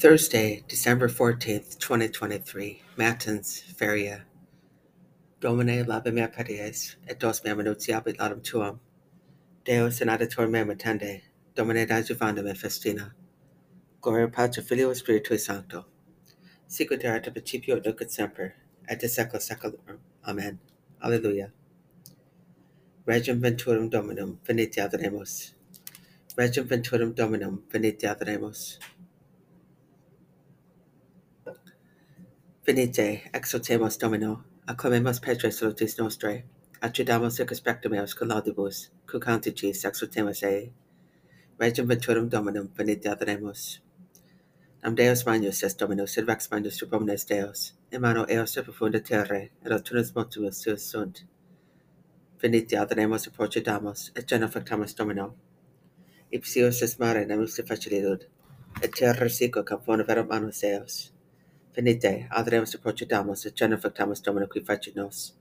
[0.00, 4.22] Thursday, December 14th, 2023, Matins, Feria.
[5.40, 8.78] Domine labe mea et dos mea minutiabit laudum tuam.
[9.62, 11.20] Deus in aditor mea matende,
[11.54, 13.12] Domine adjuvanda me festina.
[14.00, 15.84] Gloria Patri Filio Spiritui Sancto.
[16.66, 18.54] Sicut erat ab principio et semper,
[18.88, 19.98] et de secula seculorum.
[20.26, 20.58] Amen.
[21.02, 21.52] Alleluia.
[23.06, 25.52] Regem venturum Dominum, venite adoremus.
[26.38, 28.78] Regem venturum Dominum, venite adoremus.
[32.62, 36.44] Venite, exultemos Domino, acclamemos Petre salutis nostrae,
[36.82, 40.70] attridamus circumspectum eos laudibus, cucantigis exultemus ei.
[41.58, 43.80] Regem venturum Dominum, venite adoremus.
[44.82, 49.00] Nam Deus magnus est Dominus, sed rex magnus superomnes Deus, in mano eos de profunda
[49.00, 51.22] terre, et altunus motumus suus sunt.
[52.42, 55.34] Venite adoremus et procedimus, et genuflectamus Domino.
[56.30, 58.28] Ipsius est mare nemus de facilidud,
[58.82, 61.00] et terra sico campona verum manus eos.
[61.80, 65.32] Venite, adoremus et procedimus, et genuflectamus Domino qui facit nos.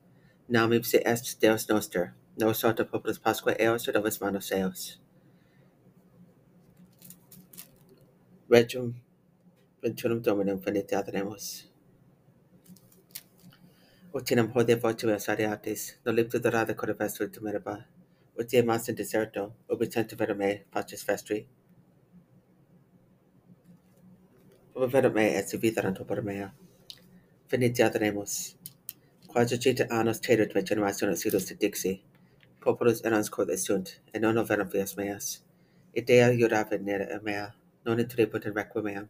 [0.48, 5.00] Nam ipse est Deus noster, nos auto populus Pasqua eos et ovis manus eos.
[8.50, 8.96] Regum
[9.84, 11.68] venturum Dominum venite adoremus.
[14.14, 17.82] Utinam hodie votum eos ariatis, no liptu dorada corde vestur temeraba.
[18.40, 21.48] Utie mas in deserto, ubi tenta vera me, pacis vestri.
[24.80, 26.54] Ubi vera me et vidaranto per mea.
[27.52, 28.56] Venite adoremus.
[29.28, 32.02] Quadragita annos terit me generationis idus de dixi.
[32.62, 35.42] Populus erans corde sunt, et non verum fias meas.
[35.94, 37.54] Idea iuravet nere mea,
[37.86, 39.10] non in tribut in requiem meam.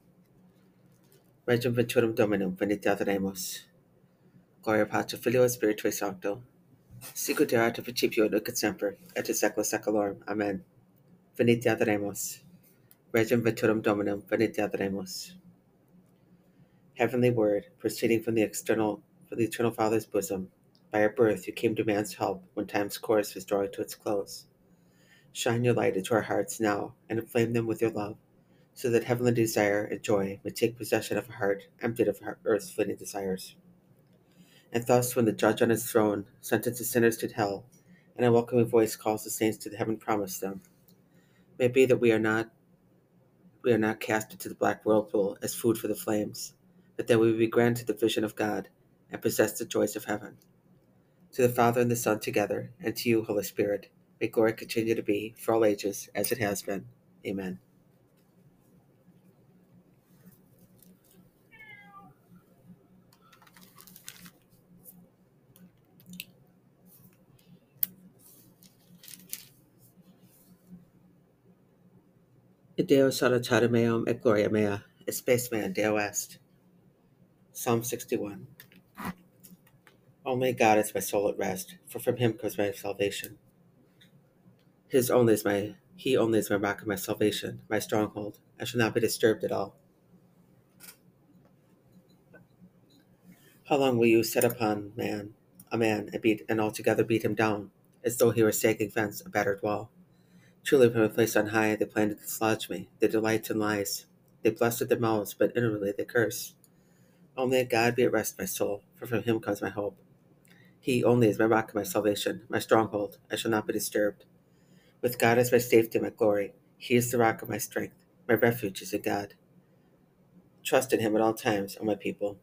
[1.46, 3.66] Regem venturum Dominum, venite adoremus.
[4.64, 6.42] Gloria Patri Filio et Spiritui Sancto.
[7.14, 10.24] Sicut erat ab principio et nunc et semper, et in saecula saeculorum.
[10.28, 10.64] Amen.
[11.38, 12.40] Venite adoremus.
[13.14, 15.36] Regem venturum Dominum, venite adoremus.
[17.00, 20.50] Heavenly Word, proceeding from the external, from the Eternal Father's bosom,
[20.92, 23.96] by your birth you came to man's help when time's course was drawing to its
[23.96, 24.48] close.
[25.32, 28.18] Shine your light into our hearts now, and inflame them with your love,
[28.74, 32.70] so that heavenly desire and joy may take possession of a heart emptied of earth's
[32.70, 33.56] fleeting desires.
[34.74, 37.64] And thus, when the judge on his throne sentences sinners to hell,
[38.18, 40.60] and a welcoming voice calls the saints to the heaven promised them,
[41.58, 42.50] may it be that we are not
[43.62, 46.56] we are not cast into the black whirlpool as food for the flames,
[47.00, 48.68] but that we will be granted the vision of God
[49.10, 50.36] and possess the joys of heaven.
[51.32, 53.90] To the Father and the Son together, and to you, Holy Spirit,
[54.20, 56.88] may glory continue to be for all ages as it has been.
[57.26, 57.60] Amen.
[72.76, 76.40] Deo salutare meum et gloria mea, et mea Deo est.
[77.62, 78.48] Psalm 61.
[80.26, 83.38] Only God is my soul at rest, for from him comes my salvation.
[84.88, 88.40] His only is my he only is my rock of my salvation, my stronghold.
[88.62, 89.76] I shall not be disturbed at all.
[93.66, 95.34] How long will you set upon man,
[95.70, 97.72] a man, and beat and altogether beat him down,
[98.06, 99.92] as though he were a sagging fence, a battered wall?
[100.64, 102.88] Truly, from a place on high, they plan to dislodge me.
[103.00, 104.06] They delight in lies.
[104.44, 106.54] They bless with their mouths, but inwardly they curse.
[107.40, 109.98] Only at God be at rest, my soul, for from him comes my hope.
[110.78, 113.18] He only is my rock of my salvation, my stronghold.
[113.32, 114.26] I shall not be disturbed.
[115.02, 117.96] With God as my safety and my glory, He is the rock of my strength.
[118.28, 119.36] My refuge is in God.
[120.66, 122.38] Trust in Him at all times, O my people.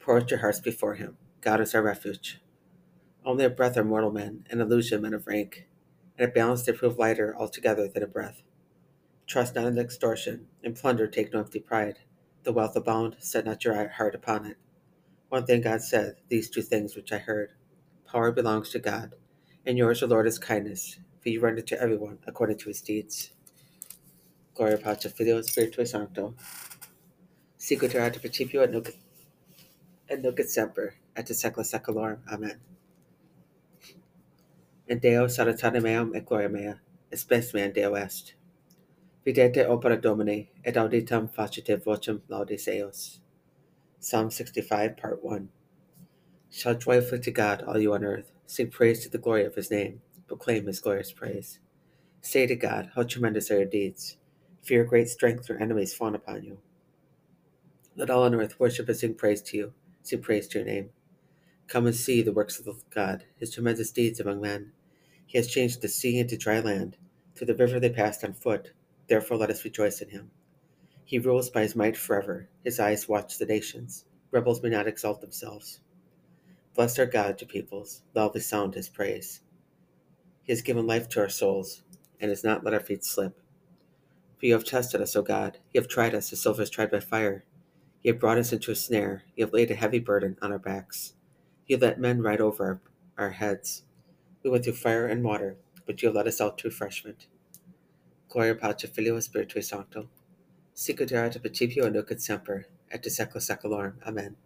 [0.00, 1.16] Pour out your hearts before Him.
[1.40, 2.40] God is our refuge.
[3.24, 5.68] Only a breath are mortal men, an illusion men of rank,
[6.18, 8.42] and a balance they prove lighter altogether than a breath.
[9.28, 12.00] Trust not in extortion, and plunder take no empty pride.
[12.44, 14.58] The wealth abound, set not your heart upon it.
[15.30, 17.52] One thing God said, these two things which I heard.
[18.06, 19.14] Power belongs to God,
[19.66, 23.32] and yours, O Lord, is kindness, for you render to everyone according to his deeds.
[24.54, 26.34] Gloria Patri Filio Spiritui Sancto.
[27.58, 32.18] Sicut ad principio et nunc et semper, et in saecula saeculorum.
[32.30, 32.60] Amen.
[34.88, 36.74] And Deo salutare meum et gloria mea,
[37.10, 38.34] et spes mea Deo est.
[39.24, 43.20] Videte opera Domini, et auditam facite vocem laudis eos.
[43.98, 45.48] Psalm 65, Part 1.
[46.50, 48.32] Shout joyfully to God, all you on earth.
[48.46, 50.02] Sing praise to the glory of his name.
[50.26, 51.58] Proclaim his glorious praise.
[52.20, 54.18] Say to God, how tremendous are your deeds.
[54.62, 56.58] For your great strength, your enemies fawn upon you.
[57.96, 59.72] Let all on earth worship and sing praise to you.
[60.02, 60.90] Sing praise to your name.
[61.66, 64.72] Come and see the works of God, his tremendous deeds among men.
[65.24, 66.98] He has changed the sea into dry land.
[67.34, 68.72] Through the river they passed on foot.
[69.08, 70.30] Therefore let us rejoice in him.
[71.04, 72.48] He rules by his might forever.
[72.64, 74.06] His eyes watch the nations.
[74.30, 75.80] Rebels may not exalt themselves.
[76.74, 78.02] Blessed are God, to peoples.
[78.14, 79.42] Loudly sound his praise.
[80.42, 81.82] He has given life to our souls
[82.20, 83.40] and has not let our feet slip.
[84.38, 85.58] For you have tested us, O God.
[85.72, 87.44] You have tried us as silver is tried by fire.
[88.02, 89.22] You have brought us into a snare.
[89.36, 91.14] You have laid a heavy burden on our backs.
[91.66, 92.80] You have let men ride over
[93.16, 93.84] our, our heads.
[94.42, 97.28] We went through fire and water, but you have led us out to refreshment.
[98.28, 100.08] Gloria Patri Filio Spiritui Sancto.
[100.74, 103.94] Sicut erat principio et et semper, et de secula seculorum.
[104.06, 104.36] Amen.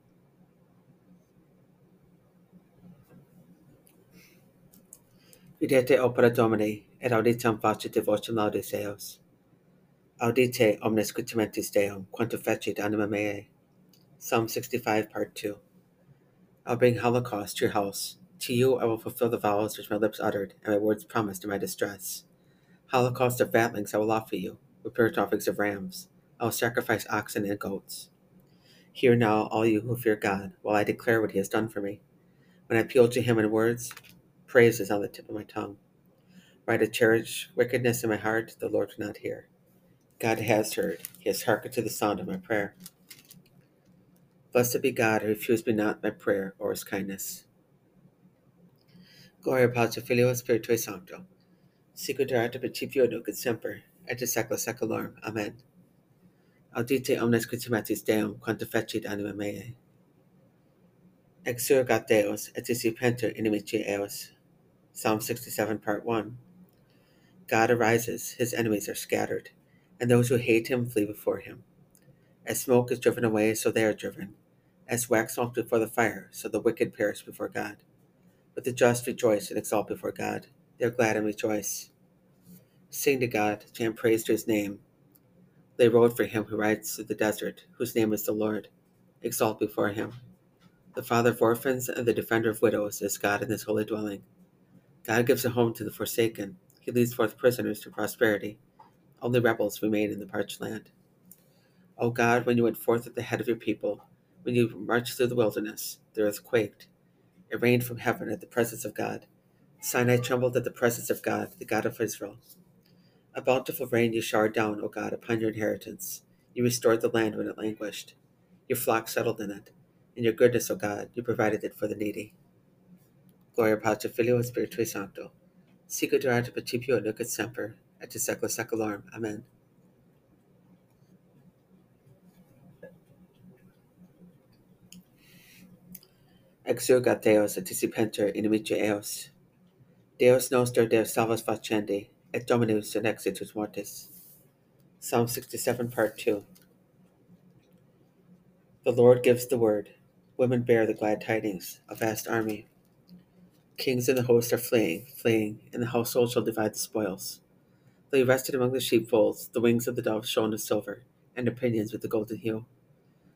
[5.61, 9.19] Videte opera Domini, et auditam facite vocem laudis eos.
[10.21, 13.49] Audite omnes scriptumentis Deum, quanto fecit anima meae.
[14.19, 15.57] Psalm 65, Part 2.
[16.67, 18.19] I'll bring holocaust to your house.
[18.41, 21.43] To you I will fulfill the vows which my lips uttered, and my words promised
[21.43, 22.25] in my distress.
[22.89, 26.09] Holocaust of fatlings I will offer you, with burnt offerings of rams.
[26.41, 28.09] I will sacrifice oxen and goats.
[28.95, 31.83] Hear now, all you who fear God, while I declare what he has done for
[31.83, 32.01] me.
[32.67, 33.93] When I appeal to him in words,
[34.47, 35.77] praise is on the tip of my tongue.
[36.65, 39.49] Write to cherish wickedness in my heart, the Lord will not hear.
[40.19, 42.75] God has heard, he has hearkened to the sound of my prayer.
[44.51, 47.45] Blessed be God who refused me not my prayer or his kindness.
[49.43, 51.27] Gloria Patri Filio Spiritui Sancto.
[51.99, 55.15] Sicut erat principio nunc semper, et de secula seculorum.
[55.25, 55.57] Amen.
[56.77, 59.75] Audite omnes consumatis Deum, quanto fecit anima meae.
[61.45, 64.31] Exurgat Deus, et dissipenter inimici eos.
[64.93, 66.39] Psalm 67, Part 1.
[67.49, 69.51] God arises, his enemies are scattered,
[70.01, 71.65] and those who hate him flee before him.
[72.47, 74.35] As smoke is driven away, so they are driven.
[74.87, 77.79] As wax melts before the fire, so the wicked perish before God.
[78.55, 80.47] But the just rejoice and exult before God.
[80.79, 81.91] They are glad and rejoice.
[82.91, 84.81] Sing to God, chant praise to his name.
[85.79, 88.69] Lay road for him who rides through the desert, whose name is the Lord.
[89.23, 90.13] Exalt before him.
[90.95, 94.23] The father of orphans and the defender of widows is God in his holy dwelling.
[95.05, 96.59] God gives a home to the forsaken.
[96.81, 98.59] He leads forth prisoners to prosperity.
[99.23, 100.91] Only rebels remain in the parched land.
[101.99, 104.05] O God, when you went forth at the head of your people,
[104.43, 106.87] when you marched through the wilderness, the earth quaked.
[107.51, 109.27] It rained from heaven at the presence of God.
[109.81, 112.37] Sinai trembled at the presence of God, the God of Israel.
[113.35, 116.23] A bountiful rain you showered down, O God, upon your inheritance.
[116.53, 118.15] You restored the land when it languished.
[118.69, 119.71] Your flock settled in it.
[120.17, 122.35] In your goodness, O God, you provided it for the needy.
[123.55, 125.31] Gloria Patri Filio et Spiritui Sancto.
[125.87, 129.05] Sicut erat principio nunc et semper, et de secula seculorum.
[129.15, 129.45] Amen.
[136.67, 139.31] Exurgat Deus et dissipenter inimici eos.
[140.19, 144.09] Deus noster Deus salvas facendi, et Dominus in exitus mortis.
[144.99, 146.45] Psalm 67, Part 2.
[148.85, 149.91] The Lord gives the word.
[150.37, 152.67] Women bear the glad tidings, a vast army.
[153.77, 157.39] Kings and the host are fleeing, fleeing, and the household shall divide the spoils.
[158.11, 161.05] They rested among the sheepfolds, the wings of the dove shone with silver,
[161.37, 162.67] and their pinions with the golden hue.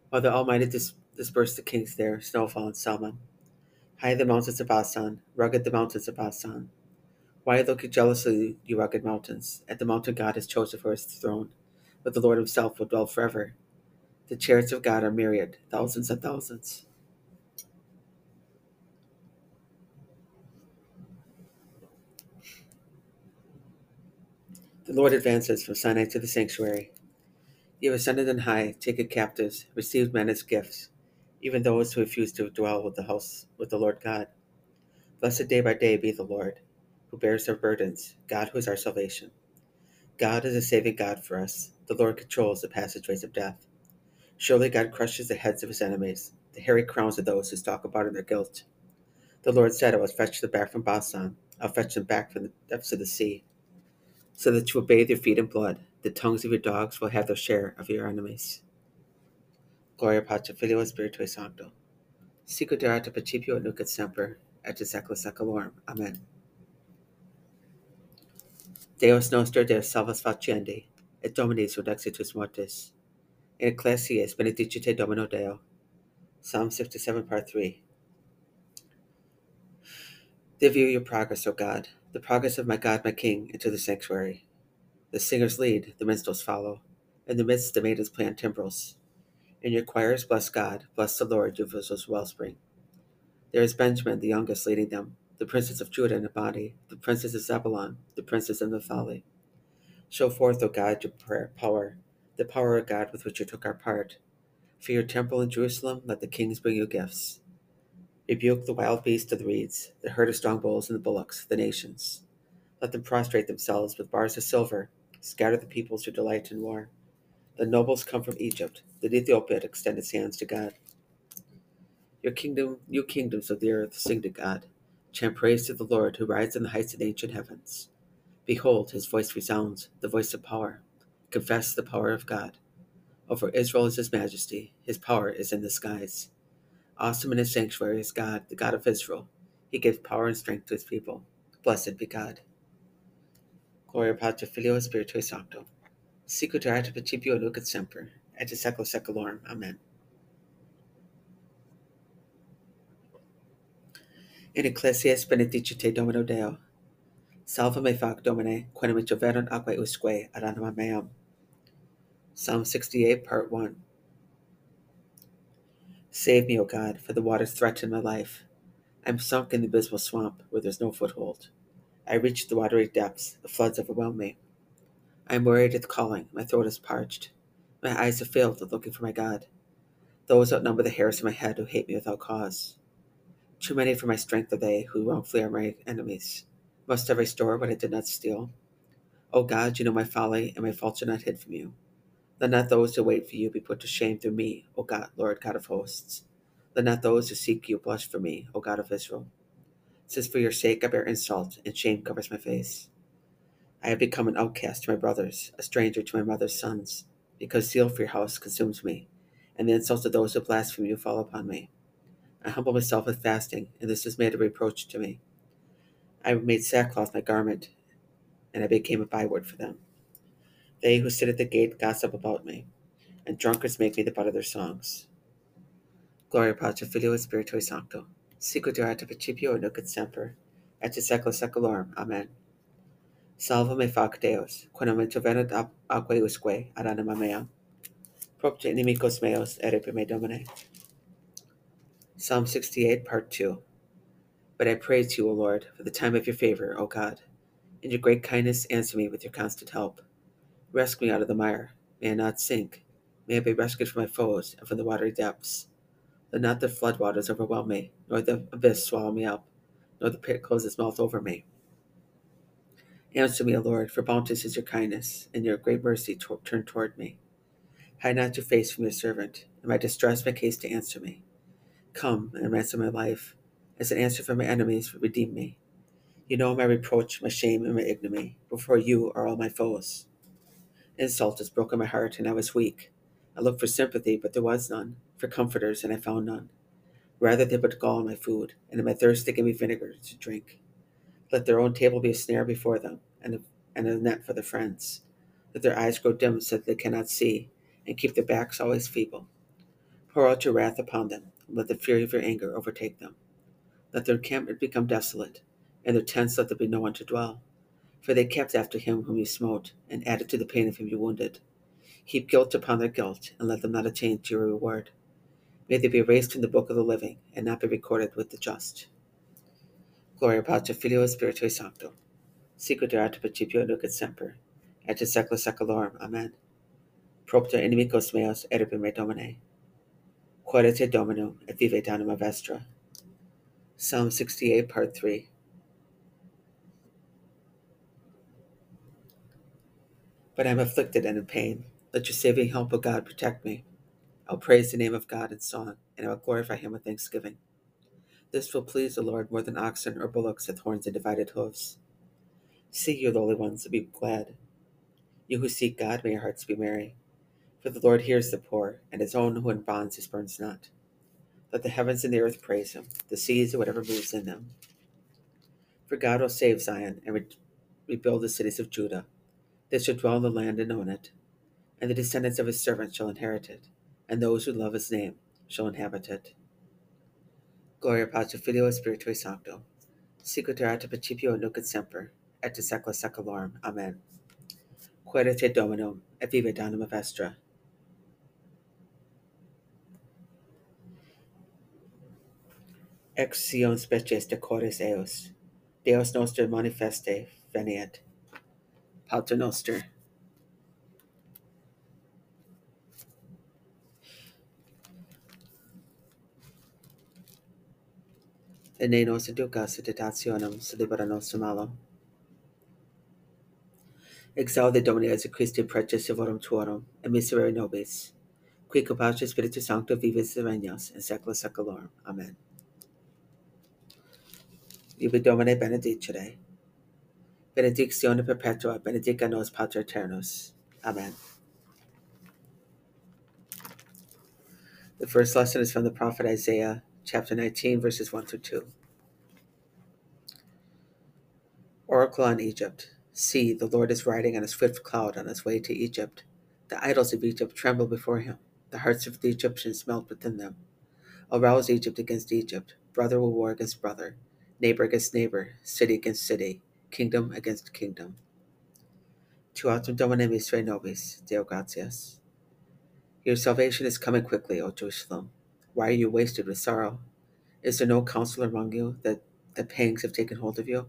[0.09, 3.19] While the Almighty dis- dispersed the kings there, snowfall and Salmon.
[4.03, 6.71] High the mountains of Basan, rugged the mountains of Basan.
[7.45, 11.05] Why look you jealously, you rugged mountains, at the mountain God has chosen for his
[11.05, 11.51] throne,
[12.03, 13.55] but the Lord himself will dwell forever.
[14.27, 16.85] The chariots of God are myriad, thousands and thousands.
[24.87, 26.91] The Lord advances from Sinai to the sanctuary.
[27.81, 30.89] You have ascended on high, taken captives, received men as gifts,
[31.43, 34.29] even those who refuse to dwell with the house with the Lord God.
[35.21, 36.61] Blessed day by day be the Lord,
[37.11, 39.33] who bears our burdens, God who is our salvation.
[40.19, 41.73] God is a saving God for us.
[41.87, 43.67] The Lord controls the passageways of death.
[44.37, 47.85] Surely God crushes the heads of his enemies, the hairy crowns of those who stalk
[47.85, 48.63] about in their guilt.
[49.43, 51.37] The Lord said, I will fetch them back from Basan.
[51.61, 53.45] I'll fetch them back from the depths of the sea,
[54.35, 55.81] so that you will bathe your feet in blood.
[56.03, 58.63] The tongues of your dogs will have their share of your enemies.
[60.03, 61.71] Gloria Patri Filio Spiritui Sancto.
[62.45, 65.75] Sicut erat principio et nunc semper, et de secula seculorum.
[65.87, 66.21] Amen.
[68.99, 70.87] Deus noster Deus salvas faciandi,
[71.23, 72.91] et Dominis ut exitus mortis.
[73.61, 75.61] In ecclesias benedicite Domino Deo.
[76.41, 77.81] Psalm 67, Part 3.
[80.59, 83.79] They view your progress, O God, the progress of my God, my King, into the
[83.79, 84.47] sanctuary.
[85.13, 86.81] The singers lead, the minstrels follow.
[87.29, 88.97] In the midst, the maidens play on timbrels.
[89.63, 92.57] In your choirs, bless God, bless the Lord, your Israel's wellspring.
[93.53, 96.97] There is Benjamin, the youngest, leading them, the princes of Judah in a body, the
[96.97, 99.25] princes of Zebulun, the princes of Naphtali.
[100.11, 101.99] Show forth, O God, your prayer, power.
[102.39, 104.19] the power of God with which you took our part.
[104.81, 107.41] For your temple in Jerusalem, let the kings bring you gifts.
[108.29, 111.45] Rebuke the wild beasts of the reeds, the herd of strong bulls and the bullocks,
[111.47, 112.25] the nations.
[112.83, 114.91] Let them prostrate themselves with bars of silver,
[115.21, 116.91] scatter the peoples who delight in war.
[117.59, 120.75] The nobles come from Egypt, the Ethiopian extend its hands to God.
[122.23, 124.67] Your kingdom, you kingdoms of the earth, sing to God.
[125.13, 127.91] Chant praise to the Lord who rides in the heights of the ancient heavens.
[128.47, 130.83] Behold, his voice resounds, the voice of power.
[131.31, 132.59] Confess the power of God.
[133.29, 136.31] Over Israel is his majesty, his power is in the skies.
[136.99, 139.29] Awesome in his sanctuary is God, the God of Israel.
[139.71, 141.25] He gives power and strength to his people.
[141.65, 142.41] Blessed be God.
[143.89, 145.67] Gloria Patri Filio Spiritui Sancto.
[146.33, 149.41] Sicut erat principio nunc semper, et in secula seculorum.
[149.51, 149.79] Amen.
[154.55, 156.57] In Ecclesias benedicite Domino Deo.
[157.45, 161.11] Salva me fac Domine, quem joverum aquae usque ad anima meam.
[162.35, 163.77] Psalm 68, Part 1.
[166.11, 168.45] Save me, O God, for the waters threaten my life.
[169.05, 171.51] I am sunk in the abysmal swamp where there's no foothold.
[172.09, 174.39] I reach the watery depths, the floods overwhelm me.
[175.29, 177.31] I am wearied with calling, my throat is parched.
[177.83, 179.47] My eyes have failed of looking for my God.
[180.27, 182.77] Those outnumber the hairs of my head who hate me without cause.
[183.61, 186.47] Too many for my strength are they who wrongfully are my enemies.
[186.87, 188.51] Must I restore what I did not steal?
[189.33, 191.73] O God, you know my folly, and my faults are not hid from you.
[192.41, 195.11] Let not those who wait for you be put to shame through me, O God,
[195.17, 196.25] Lord God of hosts.
[196.75, 199.27] Let not those who seek you blush for me, O God of Israel.
[200.07, 202.89] Since for your sake I bear insult, and shame covers my face.
[203.85, 207.05] I have become an outcast to my brothers, a stranger to my mother's sons,
[207.39, 209.09] because zeal for your house consumes me,
[209.57, 211.69] and the insults of those who blaspheme you fall upon me.
[212.45, 215.21] I humble myself with fasting, and this is made a reproach to me.
[216.25, 217.71] I made sackcloth my garment,
[218.55, 219.79] and I became a byword for them.
[220.81, 222.67] They who sit at the gate gossip about me,
[223.27, 225.09] and drunkards make me the butt of their songs.
[226.31, 228.07] Gloria Patri Filio Spiritui Sancto,
[228.39, 230.35] sicut erat principio nunc et semper,
[230.81, 231.93] et seculorum.
[231.97, 232.29] Amen.
[233.37, 235.51] Salva me fac Deus, quando quem intervenit
[235.91, 237.49] aquae usque ad anima mea.
[238.39, 240.45] Propter inimicos meos erip me Domine.
[242.17, 243.61] Psalm 68, Part 2.
[244.59, 247.21] But I praise you, O Lord, for the time of your favor, O God.
[247.83, 250.01] In your great kindness, answer me with your constant help.
[250.73, 251.73] Rescue me out of the mire.
[252.01, 252.85] May I not sink.
[253.27, 255.67] May I be rescued from my foes and from the watery depths.
[256.33, 259.47] Let not the flood waters overwhelm me, nor the abyss swallow me up,
[260.01, 261.45] nor the pit close its mouth over me.
[263.15, 266.65] Answer me, O Lord, for bounteous is your kindness, and your great mercy to- turn
[266.65, 267.19] toward me.
[268.03, 271.23] Hide not your face from your servant, in my distress make haste to answer me.
[271.93, 273.37] Come and ransom my life.
[273.79, 275.59] As an answer for my enemies, redeem me.
[276.27, 278.39] You know my reproach, my shame, and my ignominy.
[278.49, 280.07] Before you are all my foes.
[280.97, 282.93] Insult has broken my heart, and I was weak.
[283.37, 286.49] I looked for sympathy, but there was none, for comforters, and I found none.
[287.21, 289.95] Rather they put gall in my food, and in my thirst they gave me vinegar
[290.03, 290.62] to drink.
[291.33, 293.41] Let their own table be a snare before them, and a,
[293.75, 295.01] and a net for their friends.
[295.55, 297.49] Let their eyes grow dim so that they cannot see,
[297.87, 299.27] and keep their backs always feeble.
[300.13, 303.17] Pour out your wrath upon them, and let the fury of your anger overtake them.
[303.95, 305.41] Let their encampment become desolate,
[305.87, 307.41] and their tents let there be no one to dwell.
[308.03, 310.89] For they kept after him whom you smote, and added to the pain of him
[310.89, 311.39] you wounded.
[312.05, 314.91] Heap guilt upon their guilt, and let them not attain to your reward.
[315.67, 318.29] May they be erased from the book of the living, and not be recorded with
[318.29, 318.89] the just.
[320.23, 321.95] Gloria Patri Filio Spiritui Sancto.
[322.57, 324.37] Sicut erat principio nunc et semper,
[324.87, 325.97] et in secula seculorum.
[326.01, 326.33] Amen.
[327.27, 329.39] Propter inimicos meos erip me Domine.
[330.47, 332.65] Quodite Dominum et vive anima vestra.
[333.77, 335.29] Psalm 68, Part 3.
[340.37, 341.65] But I am afflicted and in pain.
[341.93, 343.65] Let your saving help, O God, protect me.
[344.29, 347.39] I'll praise the name of God in song, and I will glorify him with thanksgiving.
[348.33, 351.77] This will please the Lord more than oxen or bullocks with horns and divided hoofs.
[352.71, 354.35] See you lowly ones, and be glad.
[355.29, 356.95] You who seek God, may your hearts be merry.
[357.63, 360.71] For the Lord hears the poor, and his own who in bonds he spurns not.
[361.53, 364.53] Let the heavens and the earth praise him, the seas and whatever moves in them.
[365.87, 367.27] For God will save Zion and re-
[367.87, 369.05] rebuild the cities of Judah.
[369.69, 371.11] They shall dwell in the land and own it,
[371.83, 373.69] and the descendants of his servants shall inherit it,
[374.09, 375.17] and those who love his name
[375.49, 376.33] shall inhabit it.
[377.83, 379.61] Gloria Patri Filio Spiritui Sancto.
[380.23, 383.55] Sicut erat principio nunc et semper, et in secula seculorum.
[383.65, 384.01] Amen.
[385.05, 387.35] Quaerite Dominum, et vive anima vestra.
[393.17, 395.33] Ex Sion species de cores eos,
[395.85, 397.99] Deus noster manifeste veniet.
[399.09, 399.92] Pater noster.
[408.83, 411.71] E ne nos educas et dationem libera nostrum malo.
[414.37, 418.13] Exaudi Domini as Christi preces evorum tuorum, et miserere nobis,
[418.69, 421.91] qui capace Spiritus Sancto vivis et regnas in saecula saeculorum.
[422.07, 422.35] Amen.
[424.99, 426.37] Ibi Domine benedicere,
[427.55, 430.55] benedictione perpetua, benedica nos Pater Eternus.
[430.85, 431.13] Amen.
[434.99, 438.67] The first lesson is from the prophet Isaiah, chapter 19, verses 1 through 2.
[441.87, 442.91] Oracle on Egypt.
[443.13, 446.25] See, the Lord is riding on a swift cloud on his way to Egypt.
[446.69, 448.39] The idols of Egypt tremble before him.
[448.71, 450.57] The hearts of the Egyptians melt within them.
[451.31, 452.75] Arouse Egypt against Egypt.
[452.93, 454.17] Brother will war against brother.
[454.61, 455.57] Neighbor against neighbor.
[455.63, 456.63] City against city.
[456.91, 458.17] Kingdom against kingdom.
[459.55, 462.21] Tu autem domine misere nobis, Deo gratias.
[463.25, 465.31] Your salvation is coming quickly, O Jerusalem.
[465.75, 467.01] Why are you wasted with sorrow?
[467.63, 469.23] Is there no counselor among you that
[469.55, 470.89] the pangs have taken hold of you?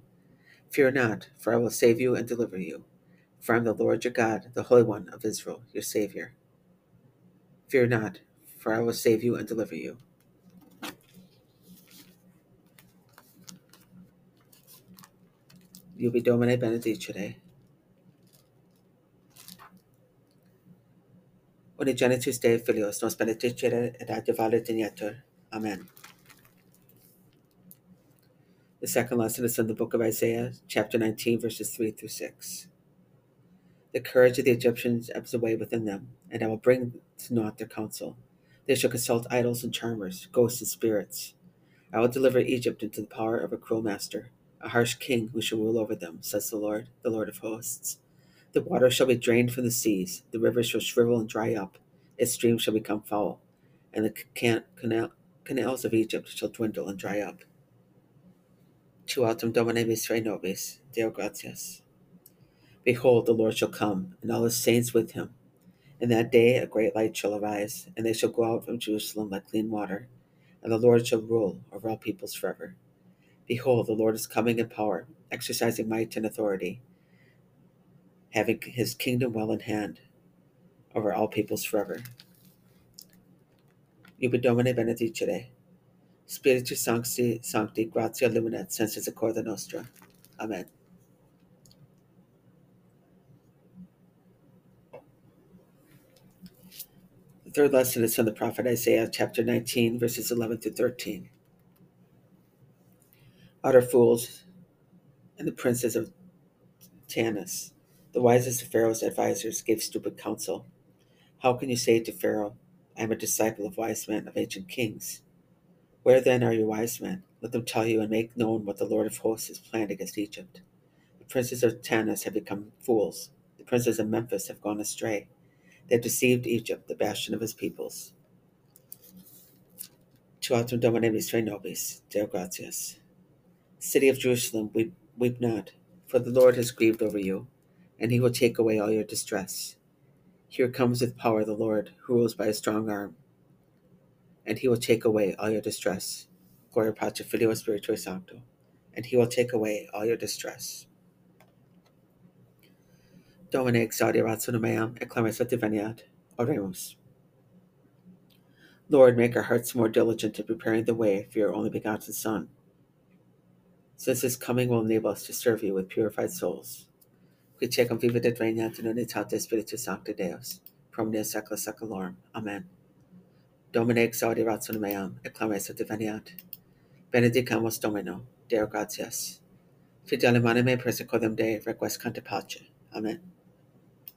[0.72, 2.86] Fear not, for I will save you and deliver you.
[3.42, 6.34] For I am the Lord your God, the Holy One of Israel, your Savior.
[7.70, 8.20] Fear not,
[8.60, 9.98] for I will save you and deliver you.
[15.98, 17.36] Ubi Domine benedicere.
[21.80, 25.24] Unigenitus Dei Filios, nos benedicere et adjuvare dignetur.
[25.52, 25.88] Amen.
[28.80, 32.68] The second lesson is from the book of Isaiah, chapter 19, verses 3 through 6.
[33.92, 37.58] The courage of the Egyptians ebbs away within them, and I will bring to naught
[37.58, 38.18] their counsel.
[38.68, 41.34] They shall consult idols and charmers, ghosts and spirits.
[41.92, 44.30] I will deliver Egypt into the power of a cruel master,
[44.62, 47.98] a harsh king who shall rule over them, says the Lord, the Lord of hosts.
[48.54, 51.80] The water shall be drained from the seas, the rivers shall shrivel and dry up,
[52.18, 53.42] its streams shall become foul,
[53.94, 57.40] and the can- canal- canals of Egypt shall dwindle and dry up.
[59.08, 61.82] Tu autem Domine misere nobis, Deo gratias.
[62.84, 65.34] Behold, the Lord shall come, and all his saints with him.
[66.00, 69.30] In that day a great light shall arise, and they shall go out from Jerusalem
[69.30, 70.08] like clean water,
[70.62, 72.76] and the Lord shall rule over all peoples forever.
[73.48, 76.82] Behold, the Lord is coming in power, exercising might and authority,
[78.34, 80.00] having his kingdom well in hand,
[80.96, 82.02] over all peoples forever.
[84.18, 85.48] Ubi Domine benedicere.
[86.26, 89.88] Spiritus Sancti, Sancti gratia luminet sensus accorda nostra.
[90.40, 90.66] Amen.
[97.46, 101.30] The third lesson is from the prophet Isaiah, chapter 19, verses 11 through 13.
[103.64, 104.44] Utter fools
[105.38, 106.12] and the princes of
[107.08, 107.72] Tanis,
[108.14, 110.66] the wisest of Pharaoh's advisers, gave stupid counsel.
[111.40, 112.56] How can you say to Pharaoh,
[112.98, 115.22] I am a disciple of wise men of ancient kings?
[116.04, 117.24] Where then are your wise men?
[117.42, 120.18] Let them tell you and make known what the Lord of hosts has planned against
[120.18, 120.62] Egypt.
[121.20, 123.32] The princes of Tanis have become fools.
[123.58, 125.28] The princes of Memphis have gone astray.
[125.88, 128.14] They have deceived Egypt, the bastion of his peoples.
[130.42, 131.12] Tu autem Domine
[131.46, 132.98] nobis, Deo gratias.
[133.80, 135.72] City of Jerusalem, weep, weep not,
[136.08, 137.48] for the Lord has grieved over you,
[138.04, 139.78] and he will take away all your distress.
[140.50, 143.16] Here comes with power the Lord, who rules by a strong arm,
[144.46, 146.28] and he will take away all your distress.
[146.74, 148.42] Gloria Patri Filio Spiritui Sancto,
[148.94, 150.86] and he will take away all your distress.
[153.50, 156.02] Domine exaudi ratio meam, et clames et diveniat.
[156.38, 156.96] Oremus.
[158.90, 162.50] Lord, make our hearts more diligent in preparing the way for your only begotten Son,
[163.96, 166.88] since his coming will enable us to serve you with purified souls.
[167.64, 170.60] Vivit et regnat in unitate Spiritus Sancti Deus,
[170.92, 172.16] pro omnia saecula saeculorum.
[172.36, 172.66] Amen.
[173.72, 176.34] Domine exaudi ratio meam, et clames et diveniat.
[177.12, 179.40] Benedicamus Domino, Deo gratias.
[180.06, 182.68] Fidelem anime persecodem Dei requescante pace.
[182.94, 183.33] Amen.